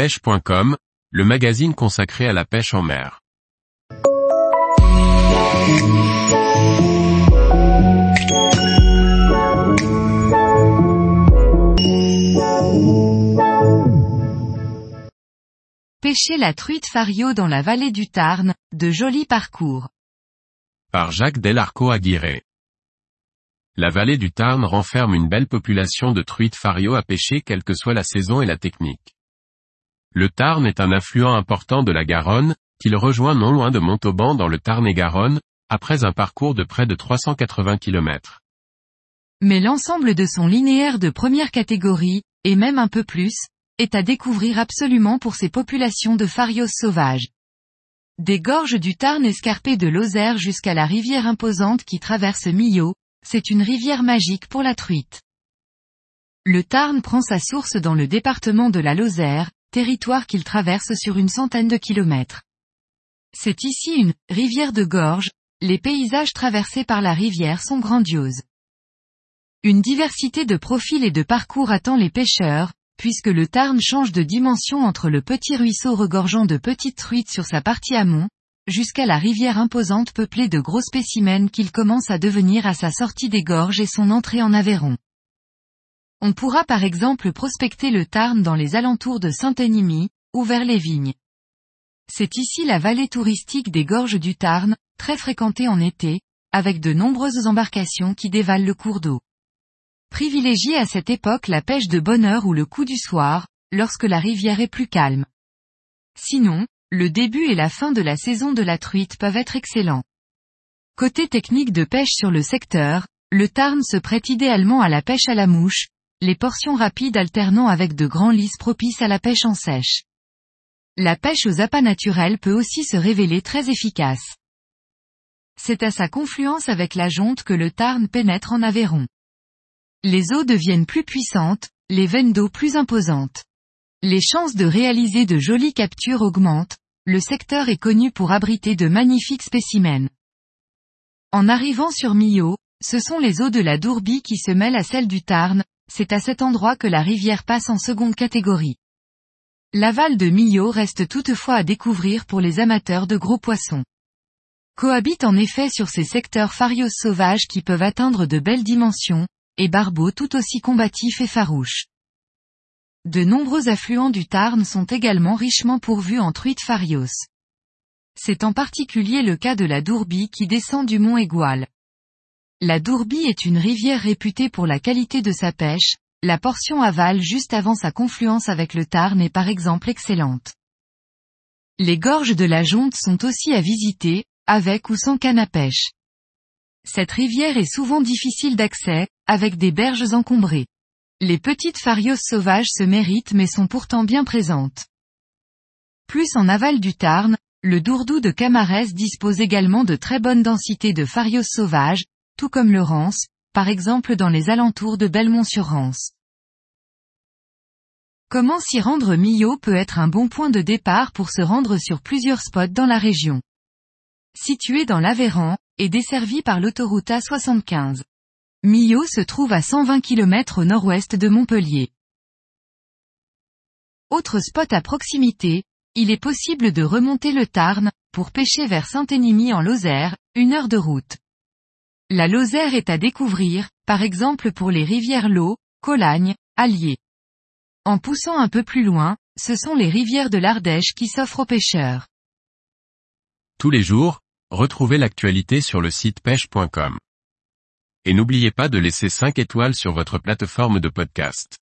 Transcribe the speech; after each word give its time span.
pêche.com, 0.00 0.78
le 1.10 1.24
magazine 1.26 1.74
consacré 1.74 2.26
à 2.26 2.32
la 2.32 2.46
pêche 2.46 2.72
en 2.72 2.80
mer. 2.80 3.20
Pêcher 16.00 16.38
la 16.38 16.54
truite 16.54 16.86
fario 16.86 17.34
dans 17.34 17.46
la 17.46 17.60
vallée 17.60 17.92
du 17.92 18.08
Tarn, 18.08 18.54
de 18.72 18.90
jolis 18.90 19.26
parcours. 19.26 19.90
Par 20.90 21.12
Jacques 21.12 21.40
Delarco 21.40 21.90
Aguirre. 21.90 22.40
La 23.76 23.90
vallée 23.90 24.16
du 24.16 24.32
Tarn 24.32 24.64
renferme 24.64 25.14
une 25.14 25.28
belle 25.28 25.46
population 25.46 26.12
de 26.12 26.22
truites 26.22 26.56
fario 26.56 26.94
à 26.94 27.02
pêcher 27.02 27.42
quelle 27.42 27.62
que 27.62 27.74
soit 27.74 27.92
la 27.92 28.02
saison 28.02 28.40
et 28.40 28.46
la 28.46 28.56
technique. 28.56 29.14
Le 30.12 30.28
Tarn 30.28 30.66
est 30.66 30.80
un 30.80 30.90
affluent 30.90 31.34
important 31.34 31.84
de 31.84 31.92
la 31.92 32.04
Garonne, 32.04 32.56
qu'il 32.80 32.96
rejoint 32.96 33.36
non 33.36 33.52
loin 33.52 33.70
de 33.70 33.78
Montauban 33.78 34.34
dans 34.34 34.48
le 34.48 34.58
Tarn-et-Garonne, 34.58 35.40
après 35.68 36.04
un 36.04 36.12
parcours 36.12 36.54
de 36.54 36.64
près 36.64 36.84
de 36.84 36.96
380 36.96 37.78
km. 37.78 38.40
Mais 39.40 39.60
l'ensemble 39.60 40.16
de 40.16 40.26
son 40.26 40.48
linéaire 40.48 40.98
de 40.98 41.10
première 41.10 41.52
catégorie, 41.52 42.22
et 42.42 42.56
même 42.56 42.78
un 42.78 42.88
peu 42.88 43.04
plus, 43.04 43.34
est 43.78 43.94
à 43.94 44.02
découvrir 44.02 44.58
absolument 44.58 45.20
pour 45.20 45.36
ses 45.36 45.48
populations 45.48 46.16
de 46.16 46.26
farios 46.26 46.66
sauvages. 46.66 47.28
Des 48.18 48.40
gorges 48.40 48.80
du 48.80 48.96
Tarn 48.96 49.24
escarpées 49.24 49.76
de 49.76 49.86
Lozère 49.86 50.38
jusqu'à 50.38 50.74
la 50.74 50.86
rivière 50.86 51.26
imposante 51.26 51.84
qui 51.84 52.00
traverse 52.00 52.46
Millau, 52.46 52.94
c'est 53.24 53.48
une 53.48 53.62
rivière 53.62 54.02
magique 54.02 54.48
pour 54.48 54.62
la 54.62 54.74
truite. 54.74 55.22
Le 56.44 56.64
Tarn 56.64 57.00
prend 57.00 57.22
sa 57.22 57.38
source 57.38 57.76
dans 57.76 57.94
le 57.94 58.08
département 58.08 58.70
de 58.70 58.80
la 58.80 58.94
Lozère, 58.94 59.50
territoire 59.70 60.26
qu'il 60.26 60.44
traverse 60.44 60.92
sur 60.94 61.16
une 61.16 61.28
centaine 61.28 61.68
de 61.68 61.76
kilomètres. 61.76 62.42
C'est 63.32 63.62
ici 63.64 63.92
une 63.94 64.14
rivière 64.28 64.72
de 64.72 64.84
gorge, 64.84 65.30
les 65.60 65.78
paysages 65.78 66.32
traversés 66.32 66.84
par 66.84 67.00
la 67.00 67.14
rivière 67.14 67.62
sont 67.62 67.78
grandioses. 67.78 68.42
Une 69.62 69.82
diversité 69.82 70.46
de 70.46 70.56
profils 70.56 71.04
et 71.04 71.10
de 71.10 71.22
parcours 71.22 71.70
attend 71.70 71.96
les 71.96 72.10
pêcheurs, 72.10 72.72
puisque 72.96 73.28
le 73.28 73.46
Tarn 73.46 73.78
change 73.80 74.12
de 74.12 74.22
dimension 74.22 74.78
entre 74.78 75.08
le 75.08 75.22
petit 75.22 75.56
ruisseau 75.56 75.94
regorgeant 75.94 76.46
de 76.46 76.56
petites 76.56 76.96
truites 76.96 77.30
sur 77.30 77.44
sa 77.44 77.60
partie 77.60 77.94
amont, 77.94 78.28
jusqu'à 78.66 79.06
la 79.06 79.18
rivière 79.18 79.58
imposante 79.58 80.12
peuplée 80.12 80.48
de 80.48 80.60
gros 80.60 80.80
spécimens 80.80 81.48
qu'il 81.48 81.72
commence 81.72 82.10
à 82.10 82.18
devenir 82.18 82.66
à 82.66 82.74
sa 82.74 82.90
sortie 82.90 83.28
des 83.28 83.42
gorges 83.42 83.80
et 83.80 83.86
son 83.86 84.10
entrée 84.10 84.42
en 84.42 84.52
Aveyron. 84.52 84.96
On 86.22 86.34
pourra 86.34 86.64
par 86.64 86.84
exemple 86.84 87.32
prospecter 87.32 87.90
le 87.90 88.04
Tarn 88.04 88.42
dans 88.42 88.54
les 88.54 88.76
alentours 88.76 89.20
de 89.20 89.30
Saint-Enimy, 89.30 90.10
ou 90.34 90.44
vers 90.44 90.64
les 90.64 90.76
vignes. 90.76 91.14
C'est 92.12 92.36
ici 92.36 92.64
la 92.66 92.78
vallée 92.78 93.08
touristique 93.08 93.70
des 93.70 93.86
gorges 93.86 94.20
du 94.20 94.36
Tarn, 94.36 94.76
très 94.98 95.16
fréquentée 95.16 95.66
en 95.66 95.80
été, 95.80 96.20
avec 96.52 96.80
de 96.80 96.92
nombreuses 96.92 97.46
embarcations 97.46 98.14
qui 98.14 98.28
dévalent 98.28 98.66
le 98.66 98.74
cours 98.74 99.00
d'eau. 99.00 99.20
Privilégiez 100.10 100.76
à 100.76 100.84
cette 100.84 101.08
époque 101.08 101.48
la 101.48 101.62
pêche 101.62 101.88
de 101.88 102.00
bonne 102.00 102.24
heure 102.24 102.44
ou 102.44 102.52
le 102.52 102.66
coup 102.66 102.84
du 102.84 102.98
soir, 102.98 103.46
lorsque 103.72 104.04
la 104.04 104.18
rivière 104.18 104.60
est 104.60 104.68
plus 104.68 104.88
calme. 104.88 105.24
Sinon, 106.18 106.66
le 106.90 107.08
début 107.08 107.44
et 107.44 107.54
la 107.54 107.68
fin 107.70 107.92
de 107.92 108.02
la 108.02 108.16
saison 108.16 108.52
de 108.52 108.62
la 108.62 108.76
truite 108.76 109.16
peuvent 109.16 109.36
être 109.36 109.56
excellents. 109.56 110.02
Côté 110.96 111.28
technique 111.28 111.72
de 111.72 111.84
pêche 111.84 112.12
sur 112.12 112.30
le 112.30 112.42
secteur, 112.42 113.06
le 113.30 113.48
Tarn 113.48 113.82
se 113.82 113.96
prête 113.96 114.28
idéalement 114.28 114.82
à 114.82 114.88
la 114.88 115.00
pêche 115.00 115.28
à 115.28 115.34
la 115.34 115.46
mouche, 115.46 115.86
les 116.22 116.34
portions 116.34 116.74
rapides 116.74 117.16
alternant 117.16 117.66
avec 117.66 117.94
de 117.94 118.06
grands 118.06 118.30
lys 118.30 118.56
propices 118.58 119.00
à 119.00 119.08
la 119.08 119.18
pêche 119.18 119.46
en 119.46 119.54
sèche. 119.54 120.02
La 120.98 121.16
pêche 121.16 121.46
aux 121.46 121.62
appâts 121.62 121.80
naturels 121.80 122.38
peut 122.38 122.52
aussi 122.52 122.84
se 122.84 122.98
révéler 122.98 123.40
très 123.40 123.70
efficace. 123.70 124.36
C'est 125.58 125.82
à 125.82 125.90
sa 125.90 126.08
confluence 126.08 126.68
avec 126.68 126.94
la 126.94 127.08
Jonte 127.08 127.42
que 127.42 127.54
le 127.54 127.70
Tarn 127.70 128.06
pénètre 128.06 128.52
en 128.52 128.62
Aveyron. 128.62 129.06
Les 130.04 130.32
eaux 130.32 130.44
deviennent 130.44 130.86
plus 130.86 131.04
puissantes, 131.04 131.70
les 131.88 132.06
veines 132.06 132.32
d'eau 132.32 132.50
plus 132.50 132.76
imposantes. 132.76 133.44
Les 134.02 134.20
chances 134.20 134.54
de 134.54 134.66
réaliser 134.66 135.24
de 135.24 135.38
jolies 135.38 135.74
captures 135.74 136.22
augmentent, 136.22 136.76
le 137.06 137.20
secteur 137.20 137.70
est 137.70 137.78
connu 137.78 138.10
pour 138.10 138.32
abriter 138.32 138.76
de 138.76 138.88
magnifiques 138.88 139.42
spécimens. 139.42 140.08
En 141.32 141.48
arrivant 141.48 141.90
sur 141.90 142.14
Millau, 142.14 142.56
ce 142.82 142.98
sont 142.98 143.18
les 143.18 143.40
eaux 143.40 143.50
de 143.50 143.60
la 143.60 143.78
Dourbie 143.78 144.22
qui 144.22 144.36
se 144.36 144.50
mêlent 144.50 144.76
à 144.76 144.82
celles 144.82 145.08
du 145.08 145.22
Tarn, 145.22 145.64
c'est 145.90 146.12
à 146.12 146.20
cet 146.20 146.42
endroit 146.42 146.76
que 146.76 146.86
la 146.86 147.02
rivière 147.02 147.44
passe 147.44 147.68
en 147.68 147.78
seconde 147.78 148.14
catégorie. 148.14 148.76
L'aval 149.72 150.16
de 150.16 150.30
Millau 150.30 150.70
reste 150.70 151.08
toutefois 151.08 151.56
à 151.56 151.62
découvrir 151.62 152.26
pour 152.26 152.40
les 152.40 152.60
amateurs 152.60 153.06
de 153.06 153.16
gros 153.16 153.38
poissons. 153.38 153.84
Cohabitent 154.76 155.24
en 155.24 155.36
effet 155.36 155.68
sur 155.68 155.88
ces 155.88 156.04
secteurs 156.04 156.54
farios 156.54 156.88
sauvages 156.88 157.46
qui 157.48 157.62
peuvent 157.62 157.82
atteindre 157.82 158.26
de 158.26 158.38
belles 158.38 158.64
dimensions, 158.64 159.26
et 159.58 159.68
barbeaux 159.68 160.10
tout 160.10 160.34
aussi 160.36 160.60
combatifs 160.60 161.20
et 161.20 161.26
farouches. 161.26 161.86
De 163.04 163.24
nombreux 163.24 163.68
affluents 163.68 164.10
du 164.10 164.26
Tarn 164.26 164.64
sont 164.64 164.84
également 164.84 165.34
richement 165.34 165.78
pourvus 165.78 166.18
en 166.18 166.32
truites 166.32 166.62
farios. 166.62 167.06
C'est 168.14 168.44
en 168.44 168.52
particulier 168.52 169.22
le 169.22 169.36
cas 169.36 169.54
de 169.54 169.64
la 169.64 169.80
Dourbie 169.80 170.30
qui 170.30 170.46
descend 170.46 170.86
du 170.86 170.98
mont 170.98 171.16
Égual. 171.16 171.66
La 172.62 172.78
Dourbie 172.78 173.24
est 173.24 173.46
une 173.46 173.56
rivière 173.56 174.02
réputée 174.02 174.50
pour 174.50 174.66
la 174.66 174.78
qualité 174.78 175.22
de 175.22 175.32
sa 175.32 175.50
pêche, 175.50 175.96
la 176.22 176.36
portion 176.36 176.82
aval 176.82 177.22
juste 177.22 177.54
avant 177.54 177.74
sa 177.74 177.90
confluence 177.90 178.50
avec 178.50 178.74
le 178.74 178.84
Tarn 178.84 179.18
est 179.22 179.30
par 179.30 179.48
exemple 179.48 179.88
excellente. 179.88 180.52
Les 181.78 181.98
gorges 181.98 182.36
de 182.36 182.44
la 182.44 182.62
Jonte 182.62 182.94
sont 182.94 183.24
aussi 183.24 183.54
à 183.54 183.62
visiter, 183.62 184.24
avec 184.46 184.90
ou 184.90 184.96
sans 184.96 185.16
canne 185.16 185.38
à 185.38 185.46
pêche. 185.46 185.92
Cette 186.84 187.12
rivière 187.12 187.56
est 187.56 187.64
souvent 187.64 188.02
difficile 188.02 188.56
d'accès, 188.56 189.08
avec 189.26 189.56
des 189.56 189.72
berges 189.72 190.12
encombrées. 190.12 190.66
Les 191.22 191.38
petites 191.38 191.78
farios 191.78 192.16
sauvages 192.16 192.68
se 192.68 192.84
méritent 192.84 193.32
mais 193.32 193.46
sont 193.46 193.68
pourtant 193.68 194.04
bien 194.04 194.24
présentes. 194.24 194.84
Plus 196.06 196.36
en 196.36 196.46
aval 196.46 196.78
du 196.78 196.92
Tarn, 196.92 197.38
le 197.62 197.80
Dourdou 197.80 198.20
de 198.20 198.30
Camarès 198.30 198.92
dispose 198.92 199.40
également 199.40 199.84
de 199.84 199.96
très 199.96 200.18
bonnes 200.18 200.42
densités 200.42 200.92
de 200.92 201.06
farios 201.06 201.42
sauvages, 201.42 202.04
tout 202.40 202.48
comme 202.48 202.72
le 202.72 202.80
Rance, 202.80 203.26
par 203.52 203.68
exemple 203.68 204.16
dans 204.16 204.30
les 204.30 204.48
alentours 204.48 204.96
de 204.96 205.08
Belmont-sur-Rance. 205.08 206.12
Comment 208.30 208.58
s'y 208.58 208.80
rendre 208.80 209.14
Millau 209.14 209.58
peut 209.58 209.74
être 209.74 209.98
un 209.98 210.08
bon 210.08 210.26
point 210.30 210.48
de 210.48 210.62
départ 210.62 211.12
pour 211.12 211.28
se 211.28 211.42
rendre 211.42 211.76
sur 211.76 212.00
plusieurs 212.00 212.40
spots 212.40 212.68
dans 212.68 212.86
la 212.86 212.96
région. 212.96 213.42
Situé 214.34 214.86
dans 214.86 215.00
l'Aveyran, 215.00 215.58
et 215.76 215.90
desservi 215.90 216.40
par 216.40 216.60
l'autoroute 216.60 217.10
A75. 217.10 218.04
Millau 218.62 219.04
se 219.04 219.20
trouve 219.20 219.52
à 219.52 219.60
120 219.60 220.00
km 220.00 220.62
au 220.62 220.64
nord-ouest 220.64 221.16
de 221.16 221.28
Montpellier. 221.28 221.90
Autre 224.08 224.40
spot 224.40 224.72
à 224.72 224.80
proximité, 224.80 225.64
il 225.94 226.10
est 226.10 226.22
possible 226.22 226.72
de 226.72 226.84
remonter 226.84 227.32
le 227.32 227.46
Tarn, 227.46 227.90
pour 228.12 228.30
pêcher 228.30 228.66
vers 228.66 228.86
Saint-Enimy 228.86 229.52
en 229.52 229.60
Lozère, 229.60 230.16
une 230.34 230.54
heure 230.54 230.68
de 230.68 230.78
route. 230.78 231.18
La 232.12 232.26
Lozère 232.26 232.74
est 232.74 232.90
à 232.90 232.98
découvrir, 232.98 233.68
par 233.86 234.02
exemple 234.02 234.50
pour 234.50 234.72
les 234.72 234.82
rivières 234.82 235.28
Lot, 235.28 235.56
Colagne, 235.80 236.34
Allier. 236.56 236.96
En 237.84 237.98
poussant 237.98 238.36
un 238.36 238.48
peu 238.48 238.64
plus 238.64 238.82
loin, 238.82 239.16
ce 239.38 239.54
sont 239.54 239.76
les 239.76 239.88
rivières 239.88 240.28
de 240.28 240.38
l'Ardèche 240.38 240.92
qui 240.96 241.06
s'offrent 241.06 241.38
aux 241.38 241.46
pêcheurs. 241.46 242.08
Tous 243.58 243.70
les 243.70 243.84
jours, 243.84 244.18
retrouvez 244.50 244.98
l'actualité 244.98 245.60
sur 245.60 245.80
le 245.80 245.92
site 245.92 246.20
pêche.com. 246.20 246.98
Et 248.04 248.12
n'oubliez 248.12 248.50
pas 248.50 248.68
de 248.68 248.78
laisser 248.78 249.08
5 249.08 249.38
étoiles 249.38 249.76
sur 249.76 249.92
votre 249.92 250.18
plateforme 250.18 250.80
de 250.80 250.88
podcast. 250.88 251.58